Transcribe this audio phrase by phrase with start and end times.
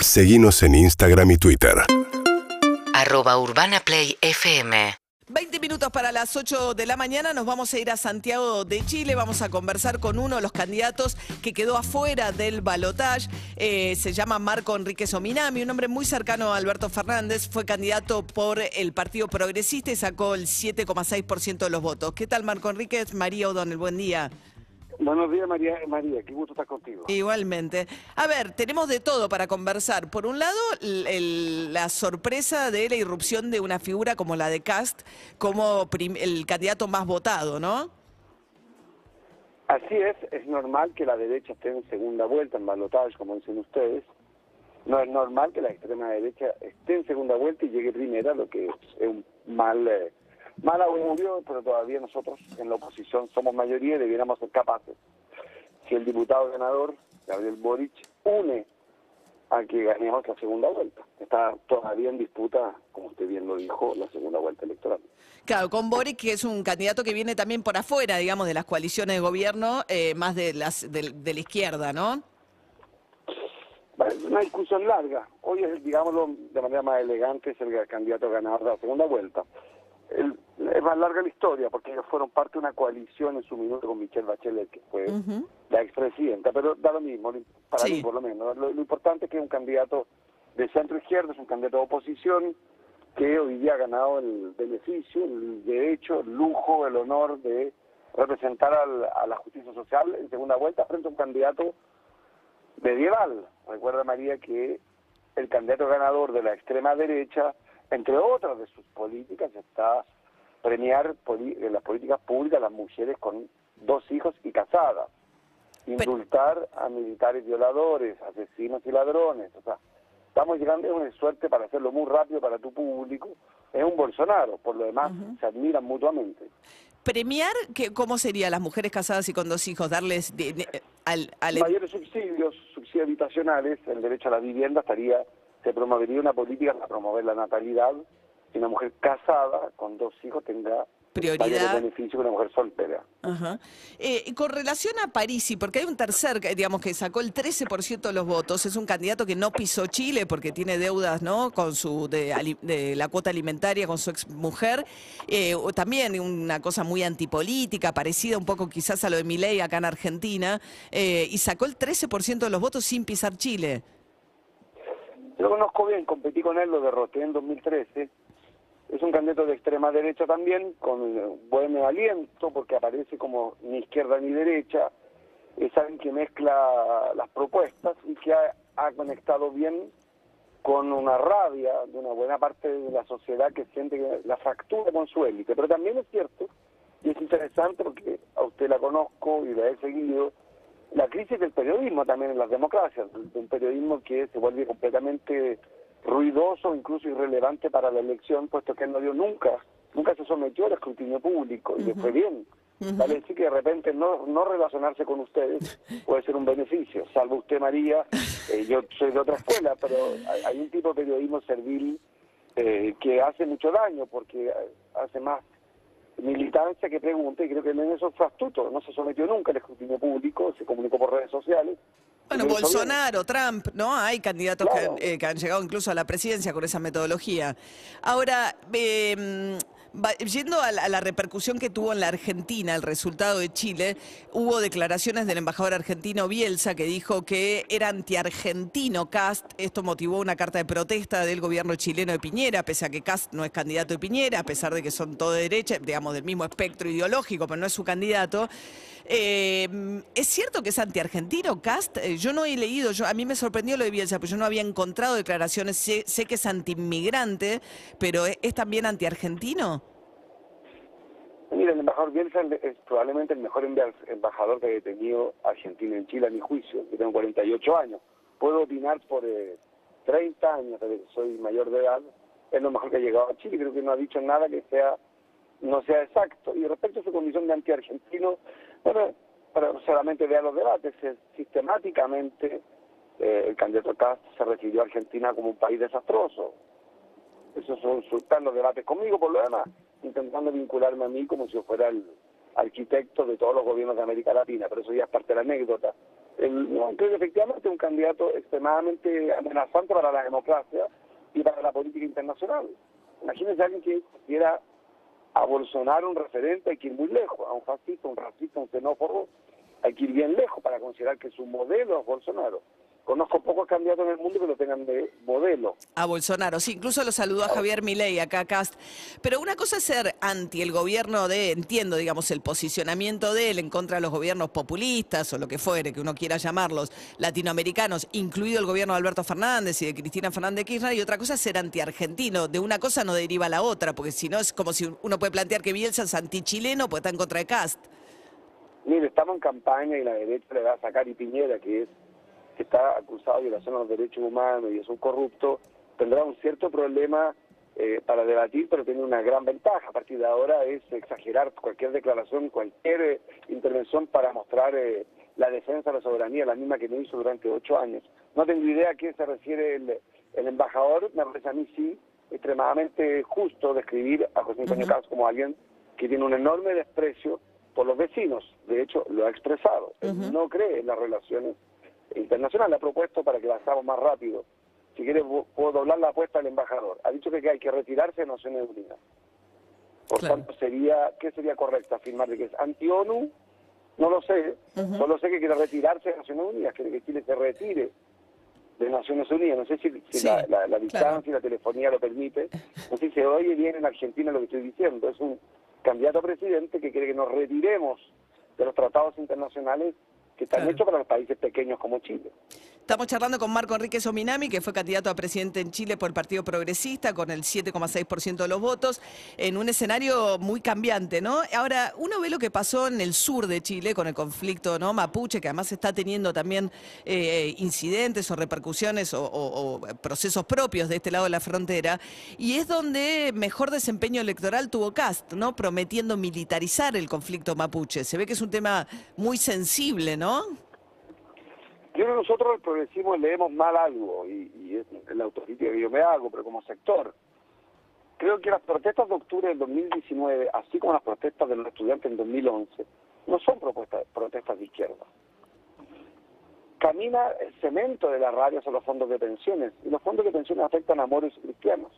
[0.00, 1.74] Seguimos en Instagram y Twitter.
[2.94, 4.94] Arroba Urbana Play FM.
[5.30, 8.84] 20 minutos para las 8 de la mañana nos vamos a ir a Santiago de
[8.86, 13.96] Chile, vamos a conversar con uno de los candidatos que quedó afuera del balotaje, Eh,
[13.96, 18.60] se llama Marco Enrique Sominami, un hombre muy cercano a Alberto Fernández, fue candidato por
[18.60, 22.14] el Partido Progresista y sacó el 7,6% de los votos.
[22.14, 23.04] ¿Qué tal Marco Enrique?
[23.12, 24.30] María O'Donnell, buen día.
[25.08, 25.78] Buenos días, María.
[25.86, 27.04] María, qué gusto estar contigo.
[27.08, 27.86] Igualmente.
[28.14, 30.10] A ver, tenemos de todo para conversar.
[30.10, 34.50] Por un lado, el- el- la sorpresa de la irrupción de una figura como la
[34.50, 35.00] de Cast
[35.38, 35.88] como
[36.20, 37.90] el candidato más votado, ¿no?
[39.68, 43.56] Así es, es normal que la derecha esté en segunda vuelta, en balotaje, como dicen
[43.56, 44.04] ustedes.
[44.84, 48.46] No es normal que la extrema derecha esté en segunda vuelta y llegue primera, lo
[48.50, 50.12] que es un mal, eh,
[50.62, 54.96] mal augurio, pero todavía nosotros en la oposición somos mayoría y debiéramos ser capaces.
[55.88, 56.94] Si el diputado ganador,
[57.26, 57.92] Gabriel Boric,
[58.24, 58.66] une
[59.50, 61.00] a que ganemos la segunda vuelta.
[61.18, 65.00] Está todavía en disputa, como usted bien lo dijo, la segunda vuelta electoral.
[65.46, 68.66] Claro, con Boric, que es un candidato que viene también por afuera, digamos, de las
[68.66, 72.22] coaliciones de gobierno, eh, más de, las, de, de la izquierda, ¿no?
[74.26, 75.26] Una discusión larga.
[75.40, 79.44] Hoy es, digámoslo de manera más elegante, es el candidato ganador de la segunda vuelta.
[80.10, 83.56] El- es más larga la historia, porque ellos fueron parte de una coalición en su
[83.56, 85.48] minuto con Michelle Bachelet, que fue Ujú.
[85.70, 87.32] la expresidenta, pero da lo mismo,
[87.70, 87.94] para Sí.
[87.94, 88.56] mí por lo menos.
[88.56, 90.06] Lo, lo importante es que es un candidato
[90.56, 92.56] de centro izquierda, es un candidato de oposición,
[93.16, 97.72] que hoy día ha ganado el beneficio, el derecho, el lujo, el honor de
[98.14, 101.74] representar al- a la justicia social en segunda vuelta frente a un candidato
[102.82, 103.46] medieval.
[103.68, 104.80] Recuerda María que
[105.36, 107.54] el candidato ganador de la extrema derecha,
[107.90, 110.04] entre otras de sus políticas, está
[110.62, 115.08] premiar en las políticas públicas a las mujeres con dos hijos y casadas,
[115.86, 119.50] indultar a militares violadores, asesinos y ladrones.
[119.56, 119.78] O sea,
[120.28, 123.28] estamos llegando, es una suerte para hacerlo muy rápido para tu público.
[123.72, 126.48] Es un Bolsonaro, por lo demás se admiran mutuamente.
[127.04, 129.88] Premiar, que, ¿cómo sería las mujeres casadas y con dos hijos?
[129.88, 135.22] Darles de- de- al, al- mayores subsidios, subsidios habitacionales, el derecho a la vivienda estaría,
[135.64, 137.92] se promovería una política para promover la natalidad,
[138.52, 141.82] que una mujer casada con dos hijos tenga Prioridad.
[141.82, 143.02] que una mujer soltera.
[143.22, 143.58] Ajá.
[143.98, 148.00] Eh, con relación a Parisi, porque hay un tercer, que, digamos, que sacó el 13%
[148.00, 151.50] de los votos, es un candidato que no pisó Chile porque tiene deudas, ¿no?
[151.50, 154.84] Con su, de, de la cuota alimentaria con su exmujer.
[155.26, 159.60] Eh, o también una cosa muy antipolítica, parecida un poco quizás a lo de Milei
[159.60, 160.60] acá en Argentina,
[160.90, 163.82] eh, y sacó el 13% de los votos sin pisar Chile.
[165.38, 168.08] Lo conozco bien, competí con él, lo derroté en 2013.
[168.88, 174.18] Es un candidato de extrema derecha también, con buen aliento, porque aparece como ni izquierda
[174.18, 174.90] ni derecha.
[175.56, 178.54] Es alguien que mezcla las propuestas y que ha,
[178.96, 179.92] conectado bien
[180.62, 185.06] con una rabia de una buena parte de la sociedad que siente la fractura con
[185.06, 185.54] su élite.
[185.54, 186.46] Pero también es cierto,
[187.04, 190.32] y es interesante porque a usted la conozco y la he seguido,
[190.92, 195.58] la crisis del periodismo también en las democracias, de un periodismo que se vuelve completamente
[196.04, 199.58] ruidoso, incluso irrelevante para la elección, puesto que él no dio nunca,
[199.94, 202.46] nunca se sometió al escrutinio público y le fue bien.
[202.94, 207.36] Vale decir que de repente no, no relacionarse con ustedes puede ser un beneficio, salvo
[207.36, 208.06] usted María,
[208.52, 209.96] eh, yo soy de otra escuela, pero
[210.30, 211.98] hay, hay un tipo de periodismo servil
[212.54, 214.52] eh, que hace mucho daño porque
[214.94, 215.42] hace más
[216.22, 219.58] militancia que pregunta y creo que en eso fue astuto, no se sometió nunca al
[219.58, 221.78] escrutinio público, se comunicó por redes sociales.
[222.28, 222.60] Bueno, bien.
[222.60, 223.94] Bolsonaro, Trump, ¿no?
[223.96, 224.96] Hay candidatos Claro.
[224.96, 227.56] que, han, eh, que han llegado incluso a la presidencia con esa metodología.
[228.02, 229.58] Ahora, eh,
[230.26, 233.96] yendo a la, repercusión que tuvo en la Argentina el resultado de Chile,
[234.32, 239.46] hubo declaraciones del embajador argentino Bielsa que dijo que era antiargentino Cast.
[239.56, 243.32] Esto motivó una carta de protesta del gobierno chileno de Piñera, pese a que Cast
[243.32, 246.24] no es candidato de Piñera, a pesar de que son todo de derecha, digamos, del
[246.24, 248.48] mismo espectro ideológico, pero no es su candidato.
[249.10, 251.96] Eh, ¿Es cierto que es antiargentino, Cast?
[251.96, 254.36] Eh, yo no he leído, yo, a mí me sorprendió lo de Bielsa, pero yo
[254.36, 255.78] no había encontrado declaraciones.
[255.78, 257.62] Sé, sé que es antiinmigrante,
[257.98, 259.82] pero ¿es, es también antiargentino?
[261.50, 266.06] Mira, el embajador Bielsa es probablemente el mejor emba- embajador que he tenido Argentina en
[266.06, 266.84] Chile a mi juicio.
[266.90, 268.00] Yo tengo 48 años.
[268.38, 269.56] Puedo opinar por eh,
[270.04, 272.00] 30 años, desde que soy mayor de edad.
[272.52, 273.58] Es lo mejor que ha llegado a Chile.
[273.58, 274.96] Creo que no ha dicho nada que sea
[275.60, 276.54] no sea exacto.
[276.54, 278.38] Y respecto a su condición de antiargentino,
[278.84, 279.12] bueno,
[279.52, 282.60] para solamente vea los debates, es sistemáticamente
[283.18, 286.54] eh, el candidato Cast se refirió a Argentina como un país desastroso.
[287.56, 289.66] Eso son están los debates conmigo por lo demás,
[290.02, 292.04] intentando vincularme a mí como si fuera el
[292.54, 295.40] arquitecto de todos los gobiernos de América Latina, pero eso ya es parte de la
[295.42, 295.94] anécdota.
[296.38, 300.86] El, no, que efectivamente un candidato extremadamente amenazante para la democracia
[301.34, 302.68] y para la política internacional.
[303.22, 304.60] Imagínense a alguien que quiera
[305.34, 308.68] a Bolsonaro un referente, hay que ir muy lejos, a un fascista, un racista, un
[308.70, 309.28] xenófobo,
[309.82, 312.62] hay que ir bien lejos para considerar que su modelo es Bolsonaro.
[313.08, 315.76] Conozco pocos candidatos en el mundo que lo tengan de modelo.
[315.94, 318.74] A Bolsonaro, sí, incluso lo saludó a Javier Milei acá, Cast.
[319.22, 323.60] Pero una cosa es ser anti el gobierno de, entiendo, digamos, el posicionamiento de él
[323.60, 328.06] en contra de los gobiernos populistas o lo que fuere, que uno quiera llamarlos, latinoamericanos,
[328.12, 331.32] incluido el gobierno de Alberto Fernández y de Cristina Fernández de Kirchner, y otra cosa
[331.32, 332.46] es ser anti-argentino.
[332.46, 335.32] De una cosa no deriva la otra, porque si no es como si uno puede
[335.32, 337.82] plantear que Bielsa es anti-chileno, pues está en contra de Cast.
[338.84, 341.88] Mire, estamos en campaña y la derecha le va a sacar y Piñera, que es
[342.58, 345.60] que está acusado de violación a los derechos humanos y es un corrupto,
[345.96, 347.32] tendrá un cierto problema
[347.76, 349.88] eh, para debatir, pero tiene una gran ventaja.
[349.88, 355.06] A partir de ahora es exagerar cualquier declaración, cualquier eh, intervención para mostrar eh,
[355.36, 358.02] la defensa de la soberanía, la misma que no hizo durante ocho años.
[358.34, 359.96] No tengo idea a qué se refiere el,
[360.34, 361.96] el embajador, me parece a mí sí
[362.32, 365.54] extremadamente justo describir a José Antonio Castro como alguien
[365.96, 367.38] que tiene un enorme desprecio
[367.76, 368.44] por los vecinos.
[368.66, 369.94] De hecho, lo ha expresado.
[370.00, 371.54] Él no cree en las relaciones
[372.14, 374.44] internacional ha propuesto para que bajamos más rápido.
[374.96, 376.98] Si quiere, puedo doblar la apuesta al embajador.
[377.04, 378.98] Ha dicho que hay que retirarse de Naciones Unidas.
[380.08, 381.94] Por tanto, sería ¿qué sería correcto?
[381.94, 383.30] Afirmar que es anti-ONU,
[383.98, 384.56] no lo sé.
[384.74, 387.90] Solo sé que quiere retirarse de Naciones Unidas, quiere que Chile se retire
[388.78, 389.58] de Naciones Unidas.
[389.58, 389.90] No sé si,
[390.24, 392.48] la, distancia y la telefonía lo permite.
[392.90, 395.08] No sé si se oye bien en Argentina lo que estoy diciendo.
[395.08, 395.38] Es un
[395.82, 398.00] candidato a presidente que quiere que nos retiremos
[398.56, 399.94] de los tratados internacionales
[400.38, 402.30] que están hechos para los países pequeños como Chile.
[402.88, 406.14] Estamos charlando con Marco Enrique Sominami, que fue candidato a presidente en Chile por el
[406.14, 409.02] Partido Progresista, con el 7,6% de los votos,
[409.36, 411.42] en un escenario muy cambiante, ¿no?
[411.54, 414.94] Ahora, uno ve lo que pasó en el sur de Chile con el conflicto ¿no?
[414.94, 416.72] mapuche, que además está teniendo también
[417.04, 422.00] eh, incidentes o repercusiones o, procesos propios de este lado de la frontera,
[422.38, 425.54] y es donde mejor desempeño electoral tuvo Cast, ¿no?
[425.54, 428.02] Prometiendo militarizar el conflicto mapuche.
[428.04, 430.67] Se ve que es un tema muy sensible, ¿no?
[431.98, 434.86] Yo nosotros el progresismo leemos mal algo, y, es
[435.16, 437.12] la autocrítica que yo me hago, pero como sector.
[438.18, 442.08] Creo que las protestas de octubre del 2019, así como las protestas de los estudiantes
[442.08, 442.86] en 2011,
[443.26, 445.04] no son propuestas, protestas de izquierda.
[446.78, 450.30] Camina el cemento de las radios a los fondos de pensiones, y los fondos de
[450.30, 451.90] pensiones afectan a moros y cristianos.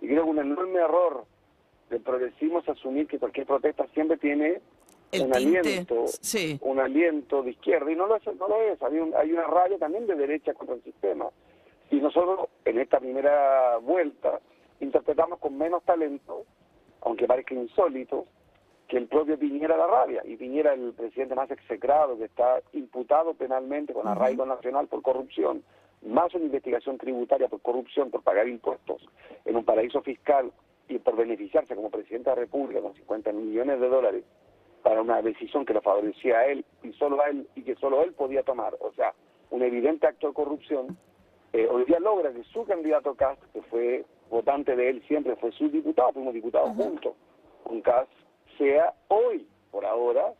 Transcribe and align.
Y 0.00 0.06
creo 0.06 0.22
que 0.22 0.30
un 0.30 0.38
enorme 0.38 0.78
error 0.78 1.24
del 1.90 2.00
progresismo 2.00 2.60
es 2.60 2.68
asumir 2.68 3.08
que 3.08 3.18
cualquier 3.18 3.48
protesta 3.48 3.88
siempre 3.88 4.18
tiene 4.18 4.60
un 5.20 5.34
aliento, 5.34 6.06
un 6.62 6.80
aliento 6.80 7.42
de 7.42 7.50
izquierda, 7.50 7.90
y 7.90 7.96
no 7.96 8.06
lo 8.06 8.16
es, 8.16 8.24
no 8.38 8.48
lo 8.48 8.62
es. 8.62 8.82
Hay, 8.82 8.98
hay 9.16 9.32
una 9.32 9.46
radio 9.46 9.78
también 9.78 10.06
de 10.06 10.14
derecha 10.14 10.54
contra 10.54 10.74
el 10.74 10.82
sistema. 10.82 11.26
Y 11.90 11.96
nosotros, 11.96 12.48
en 12.64 12.78
esta 12.78 12.98
primera 12.98 13.76
vuelta, 13.78 14.40
interpretamos 14.80 15.38
con 15.38 15.58
menos 15.58 15.82
talento, 15.84 16.44
aunque 17.02 17.26
parezca 17.26 17.54
insólito, 17.54 18.26
que 18.88 18.96
el 18.96 19.06
propio 19.06 19.38
Piñera 19.38 19.76
la 19.76 19.86
rabia. 19.86 20.22
Y 20.24 20.36
Piñera, 20.36 20.72
el 20.72 20.94
presidente 20.94 21.34
más 21.34 21.50
execrado, 21.50 22.16
que 22.16 22.24
está 22.24 22.62
imputado 22.72 23.34
penalmente 23.34 23.92
con 23.92 24.08
arraigo 24.08 24.46
nacional 24.46 24.86
por 24.86 25.02
corrupción, 25.02 25.62
más 26.06 26.34
una 26.34 26.46
investigación 26.46 26.96
tributaria 26.96 27.48
por 27.48 27.60
corrupción, 27.60 28.10
por 28.10 28.22
pagar 28.22 28.48
impuestos 28.48 29.06
en 29.44 29.56
un 29.56 29.64
paraíso 29.64 30.00
fiscal 30.02 30.50
y 30.88 30.98
por 30.98 31.16
beneficiarse 31.16 31.76
como 31.76 31.90
presidente 31.90 32.30
de 32.30 32.36
la 32.36 32.42
República 32.42 32.80
con 32.80 32.94
50 32.94 33.32
millones 33.32 33.80
de 33.80 33.88
dólares 33.88 34.24
para 34.82 35.00
una 35.00 35.22
decisión 35.22 35.64
que 35.64 35.74
lo 35.74 35.80
favorecía 35.80 36.38
a 36.38 36.46
él 36.46 36.64
y 36.82 36.92
solo 36.94 37.22
a 37.22 37.28
él 37.28 37.48
y 37.54 37.62
que 37.62 37.74
solo 37.76 38.02
él 38.02 38.12
podía 38.12 38.42
tomar, 38.42 38.74
o 38.80 38.92
sea, 38.92 39.14
un 39.50 39.62
evidente 39.62 40.06
acto 40.06 40.28
de 40.28 40.34
corrupción, 40.34 40.96
eh, 41.52 41.68
hoy 41.70 41.84
día 41.84 42.00
logra 42.00 42.32
que 42.32 42.42
su 42.44 42.64
candidato 42.64 43.14
Cast, 43.14 43.42
que 43.52 43.62
fue 43.62 44.04
votante 44.30 44.74
de 44.74 44.88
él 44.88 45.02
siempre, 45.06 45.36
fue 45.36 45.52
su 45.52 45.68
diputado, 45.68 46.12
fuimos 46.12 46.34
diputados 46.34 46.74
juntos 46.74 47.14
con 47.62 47.80
Cast, 47.82 48.10
sea 48.58 48.94
hoy, 49.08 49.46
por 49.70 49.84
ahora, 49.84 50.32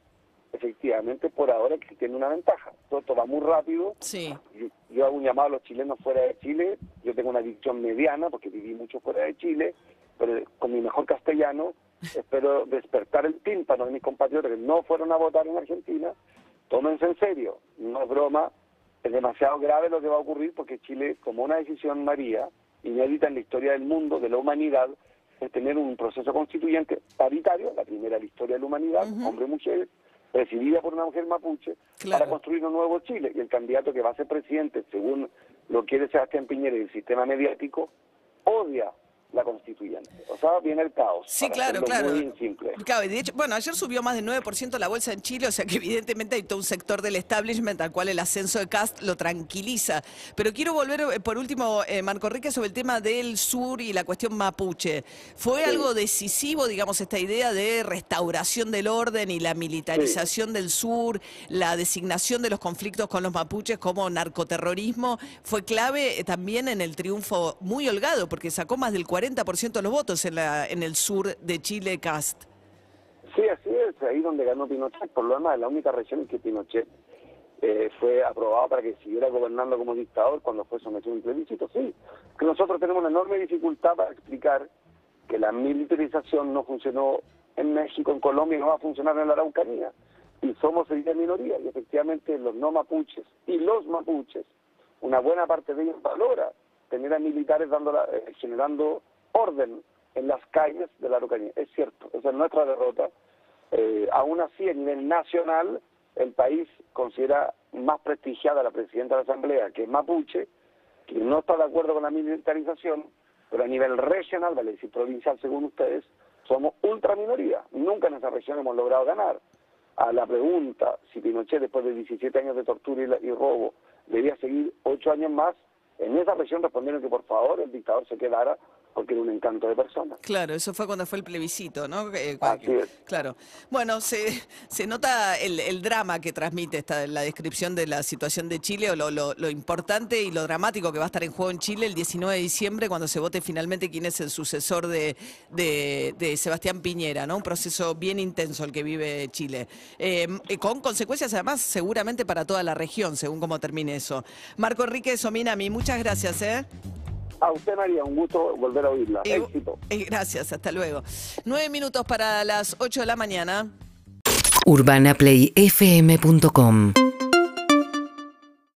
efectivamente, 0.53 1.29
por 1.31 1.51
ahora 1.51 1.77
que 1.79 1.95
tiene 1.97 2.17
una 2.17 2.29
ventaja. 2.29 2.73
Todo 2.89 3.01
esto 3.01 3.15
va 3.15 3.27
muy 3.27 3.41
rápido. 3.41 3.95
Sí. 4.01 4.35
Yo, 4.55 4.67
yo, 4.91 5.07
hago 5.07 5.17
un 5.17 5.25
llamado 5.25 5.49
a 5.49 5.53
los 5.53 5.63
chilenos 5.63 5.99
fuera 6.01 6.23
de 6.23 6.39
Chile. 6.41 6.79
Yo 7.05 7.15
tengo 7.15 7.31
una 7.31 7.39
adicción 7.39 7.81
mediana 7.81 8.29
porque 8.31 8.49
viví 8.49 8.75
mucho 8.75 9.01
fuera 9.01 9.25
de 9.25 9.37
Chile, 9.37 9.75
pero 10.19 10.43
con 10.59 10.73
mi 10.73 10.81
mejor 10.81 11.07
castellano 11.07 11.75
espero 12.03 12.67
despertar 12.67 13.27
el 13.27 13.41
tímpano 13.41 13.87
de 13.87 13.93
mis 13.93 14.03
compatriotas 14.03 14.51
que 14.51 14.57
no 14.57 14.83
fueron 14.83 15.13
a 15.13 15.17
votar 15.17 15.47
en 15.47 15.57
Argentina, 15.57 16.13
tómense 16.69 17.07
en 17.07 17.19
serio, 17.19 17.59
no 17.79 18.03
es 18.03 18.09
broma, 18.09 18.51
es 19.03 19.13
demasiado 19.13 19.59
grave 19.59 19.89
lo 19.89 20.01
que 20.01 20.09
va 20.09 20.17
a 20.17 20.21
ocurrir 20.21 20.55
porque 20.55 20.79
Chile 20.81 21.17
tomó 21.25 21.45
una 21.45 21.57
decisión, 21.57 22.05
María, 22.05 22.49
inédita 22.83 23.29
en 23.29 23.35
la 23.35 23.41
historia 23.41 23.73
del 23.73 23.83
mundo, 23.83 24.21
de 24.21 24.29
la 24.29 24.37
humanidad, 24.37 24.89
de 25.41 25.49
tener 25.49 25.77
un 25.77 25.97
proceso 25.97 26.33
constituyente 26.33 27.01
paritario, 27.17 27.73
la 27.77 27.85
primera 27.85 28.17
en 28.17 28.23
la 28.23 28.27
historia 28.27 28.57
de 28.57 28.61
la 28.61 28.67
humanidad, 28.67 29.07
hombre 29.25 29.47
y 29.47 29.49
mujeres, 29.49 29.89
presidida 30.31 30.81
por 30.81 30.95
una 30.95 31.05
mujer 31.05 31.27
mapuche, 31.27 31.77
para 32.11 32.29
construir 32.29 32.65
un 32.65 32.73
nuevo 32.73 33.01
Chile. 33.01 33.33
Y 33.35 33.41
el 33.41 33.49
candidato 33.49 33.93
que 33.93 34.03
va 34.03 34.11
a 34.11 34.15
ser 34.15 34.27
presidente, 34.27 34.85
según 34.91 35.29
lo 35.69 35.85
quiere 35.85 36.09
Sebastián 36.09 36.47
Piñera 36.47 36.77
y 36.77 36.83
el 36.83 36.93
sistema 36.93 37.27
mediático, 37.27 37.91
odia 38.45 38.93
la 39.33 39.45
constituyente. 39.45 40.11
O 40.29 40.37
sea, 40.37 40.59
viene 40.61 40.83
el 40.83 40.93
caos. 40.93 41.27
Sí, 41.27 41.49
claro, 41.51 41.83
claro. 41.83 42.11
Muy 42.11 42.33
simple. 42.39 42.73
Claro, 42.85 43.09
de 43.09 43.19
hecho, 43.19 43.33
bueno, 43.35 43.55
ayer 43.55 43.75
subió 43.75 44.03
más 44.03 44.15
del 44.15 44.27
9% 44.27 44.79
la 44.79 44.89
bolsa 44.89 45.13
en 45.13 45.23
Chile, 45.23 45.47
o 45.47 45.53
sea 45.53 45.65
que 45.65 45.77
evidentemente 45.77 46.37
hay 46.37 46.43
todo 46.43 46.59
un 46.59 46.65
sector 46.65 47.01
del 47.01 47.17
establishment 47.17 47.81
al 47.81 47.93
cual 47.93 48.09
el 48.09 48.19
ascenso 48.19 48.59
de 48.59 48.69
Cast 48.69 49.01
lo 49.01 49.17
tranquiliza. 49.17 50.03
Pero 50.35 50.53
quiero 50.53 50.75
volver, 50.75 51.01
eh, 51.01 51.21
por 51.21 51.39
último, 51.39 51.83
eh, 51.87 52.03
Marco 52.03 52.27
Enrique, 52.27 52.51
sobre 52.51 52.69
el 52.69 52.75
tema 52.75 53.01
del 53.01 53.39
sur 53.39 53.81
y 53.81 53.93
la 53.93 54.05
cuestión 54.05 54.37
mapuche. 54.37 55.05
¿Fue 55.37 55.65
algo 55.65 55.95
decisivo, 55.95 56.67
digamos, 56.67 57.01
esta 57.01 57.19
idea 57.19 57.53
de 57.53 57.83
restauración 57.83 58.71
del 58.71 58.89
orden 58.89 59.31
y 59.31 59.41
la 59.41 59.55
militarización 59.55 60.53
del 60.53 60.71
sur, 60.71 61.21
la 61.49 61.77
designación 61.77 62.43
de 62.43 62.51
los 62.51 62.59
conflictos 62.59 63.09
con 63.09 63.23
los 63.23 63.33
mapuches 63.33 63.79
como 63.79 64.09
narcoterrorismo? 64.11 65.19
Fue 65.43 65.65
clave 65.65 66.21
eh, 66.21 66.25
también 66.25 66.69
en 66.69 66.81
el 66.81 66.97
triunfo 66.97 67.57
muy 67.61 67.89
holgado, 67.89 68.29
porque 68.29 68.51
sacó 68.51 68.77
más 68.77 68.93
del 68.93 69.07
40 69.07 69.22
40% 69.33 69.73
de 69.73 69.83
los 69.83 69.93
votos 69.93 70.25
en, 70.25 70.35
la, 70.35 70.67
en 70.67 70.83
el 70.83 70.97
sur 70.97 71.37
de 71.37 71.59
Chile, 71.61 71.99
Cast. 72.01 72.43
Sí, 73.37 73.43
así 73.49 73.71
es, 73.71 74.03
ahí 74.03 74.21
donde 74.21 74.45
ganó 74.45 74.67
Pinochet. 74.67 75.11
Por 75.13 75.25
lo 75.25 75.35
demás, 75.35 75.59
la 75.59 75.69
única 75.69 75.93
región 75.93 76.21
en 76.21 76.27
que 76.27 76.39
Pinochet 76.41 76.87
eh, 77.63 77.89
fue 78.01 78.25
aprobado 78.25 78.69
para 78.69 78.83
que 78.83 78.95
siguiera 78.97 79.29
gobernando 79.29 79.79
como 79.79 79.95
dictador 79.95 80.43
cuando 80.43 80.65
fue 80.65 80.81
sometido 80.81 81.13
a 81.13 81.17
un 81.17 81.23
plebiscito. 81.23 81.69
Sí, 81.73 81.95
que 82.39 82.45
nosotros 82.45 82.81
tenemos 82.81 83.01
una 83.01 83.11
enorme 83.11 83.39
dificultad 83.39 83.95
para 83.95 84.11
explicar 84.11 84.69
que 85.29 85.39
la 85.39 85.53
militarización 85.53 86.53
no 86.53 86.65
funcionó 86.65 87.21
en 87.57 87.75
México, 87.75 88.11
en 88.11 88.19
Colombia 88.21 88.59
y 88.59 88.61
no 88.61 88.67
va 88.69 88.75
a 88.75 88.79
funcionar 88.79 89.17
en 89.19 89.29
la 89.29 89.35
Araucanía. 89.35 89.93
y 90.43 90.53
somos 90.61 90.89
día 90.89 91.15
minoría, 91.15 91.57
y 91.61 91.69
efectivamente 91.69 92.37
los 92.37 92.57
no 92.57 92.73
mapuches 92.73 93.25
y 93.47 93.59
los 93.59 93.87
mapuches, 93.87 94.45
una 95.01 95.21
buena 95.21 95.47
parte 95.47 95.73
de 95.73 95.85
ellos 95.85 96.03
valora 96.03 96.51
tener 96.91 97.15
a 97.15 97.21
militares 97.21 97.71
dando 97.71 97.93
la- 97.93 98.09
eh, 98.13 98.33
generando 98.41 99.03
orden 99.33 99.83
en 100.15 100.29
las 100.29 100.45
calles 100.47 100.91
de 100.99 101.09
la 101.09 101.17
Araucanía. 101.17 101.53
Es 101.57 101.71
cierto, 101.73 102.09
esa 102.13 102.29
es 102.31 102.35
nuestra 102.35 102.65
derrota. 102.65 103.11
Eh, 103.71 104.09
aún 104.13 104.41
así, 104.41 104.69
a 104.69 104.75
nivel 104.75 105.09
nacional, 105.09 105.81
el 106.17 106.33
país 106.33 106.69
considera 106.93 107.55
más 107.73 108.01
prestigiada 108.03 108.61
a 108.61 108.65
la 108.65 108.71
presidenta 108.71 109.17
de 109.17 109.25
la 109.25 109.33
Asamblea, 109.33 109.71
que 109.71 109.85
es 109.85 109.89
mapuche, 109.89 110.49
que 111.07 111.15
no 111.15 111.39
está 111.39 111.57
de 111.57 111.65
acuerdo 111.65 111.95
con 111.95 112.03
la 112.03 112.11
militarización, 112.11 113.07
pero 113.51 113.65
a 113.65 113.67
nivel 113.67 113.97
regional, 113.97 114.55
vale 114.55 114.73
decir 114.73 114.91
provincial 114.91 115.39
según 115.41 115.65
ustedes, 115.65 116.05
somos 116.45 116.75
ultra 116.83 117.17
minoría. 117.17 117.63
Nunca 117.73 118.09
en 118.09 118.15
esa 118.15 118.31
región 118.31 118.59
hemos 118.59 118.77
logrado 118.77 119.05
ganar. 119.07 119.41
A 119.97 120.13
la 120.13 120.27
pregunta 120.27 120.99
si 121.13 121.21
Pinochet, 121.21 121.61
después 121.61 121.85
de 121.85 121.95
17 121.95 122.39
años 122.39 122.57
de 122.57 122.65
tortura 122.65 123.03
y, 123.03 123.07
la- 123.07 123.19
y 123.21 123.31
robo, 123.31 123.75
debía 124.07 124.37
seguir 124.37 124.73
8 124.85 125.13
años 125.13 125.31
más, 125.31 125.55
en 125.99 126.17
esa 126.19 126.35
región 126.35 126.63
respondieron 126.63 127.01
que 127.03 127.09
por 127.09 127.23
favor 127.25 127.61
el 127.61 127.71
dictador 127.71 128.07
se 128.09 128.17
quedara 128.19 128.57
porque 128.95 129.15
era 129.15 129.23
un 129.23 129.31
encanto 129.31 129.67
de 129.69 129.75
personas. 129.77 130.19
Claro, 130.21 130.55
eso 130.55 130.73
fue 130.75 130.87
cuando 130.87 131.07
fue 131.07 131.19
el 131.19 131.25
plebiscito, 131.25 131.89
¿no? 131.89 132.13
Eh, 132.15 132.39
cua- 132.39 132.59
Así 132.59 132.71
es. 132.71 132.89
Claro. 133.05 133.37
Bueno, 133.71 134.01
se, 134.01 134.43
se 134.69 134.87
nota 134.87 135.39
el, 135.39 135.59
el 135.61 135.83
drama 135.83 136.21
que 136.21 136.33
transmite 136.33 136.79
esta, 136.79 137.07
la 137.07 137.23
descripción 137.23 137.75
de 137.75 137.87
la 137.87 138.03
situación 138.03 138.49
de 138.49 138.61
Chile 138.61 138.91
o 138.91 138.97
lo, 138.97 139.11
lo- 139.11 139.35
lo 139.35 139.49
importante 139.51 140.23
y 140.23 140.31
lo 140.31 140.43
dramático 140.43 140.93
que 140.93 140.99
va 140.99 141.05
a 141.05 141.07
estar 141.07 141.25
en 141.25 141.33
juego 141.33 141.51
en 141.51 141.59
Chile 141.59 141.87
el 141.87 141.95
19 141.95 142.35
de 142.35 142.41
diciembre 142.43 142.89
cuando 142.89 143.09
se 143.09 143.19
vote 143.21 143.41
finalmente 143.41 143.91
quién 143.91 144.07
es 144.07 144.21
el 144.21 144.31
sucesor 144.31 144.87
de, 144.87 145.17
de- 145.51 146.15
de 146.19 146.37
Sebastián 146.37 146.81
Piñera, 146.81 147.27
¿no? 147.27 147.37
Un 147.37 147.43
proceso 147.43 147.95
bien 147.95 148.19
intenso 148.19 148.65
el 148.65 148.73
que 148.73 148.83
vive 148.83 149.29
Chile. 149.33 149.69
Eh, 149.99 150.29
y 150.49 150.57
con 150.59 150.81
consecuencias 150.81 151.33
además 151.35 151.61
seguramente 151.61 152.25
para 152.27 152.45
toda 152.45 152.63
la 152.63 152.75
región, 152.75 153.17
según 153.17 153.41
cómo 153.41 153.59
termine 153.59 153.97
eso. 153.97 154.25
Marco 154.57 154.85
Enrique 154.85 155.17
Sominami, 155.17 155.71
muchas 155.71 155.99
gracias, 155.99 156.43
¿eh? 156.43 156.65
A 157.43 157.51
usted, 157.53 157.75
María, 157.77 158.05
un 158.05 158.15
gusto 158.15 158.57
volver 158.57 158.87
a 158.87 158.91
oírla. 158.91 159.23
Eh, 159.25 159.35
Éxito. 159.37 159.77
eh, 159.91 160.05
gracias, 160.05 160.53
hasta 160.53 160.71
luego. 160.71 161.03
Nueve 161.45 161.69
minutos 161.69 162.05
para 162.07 162.45
las 162.45 162.77
ocho 162.79 163.01
de 163.01 163.07
la 163.07 163.17
mañana. 163.17 163.69
UrbanaPlayFM.com 164.65 166.93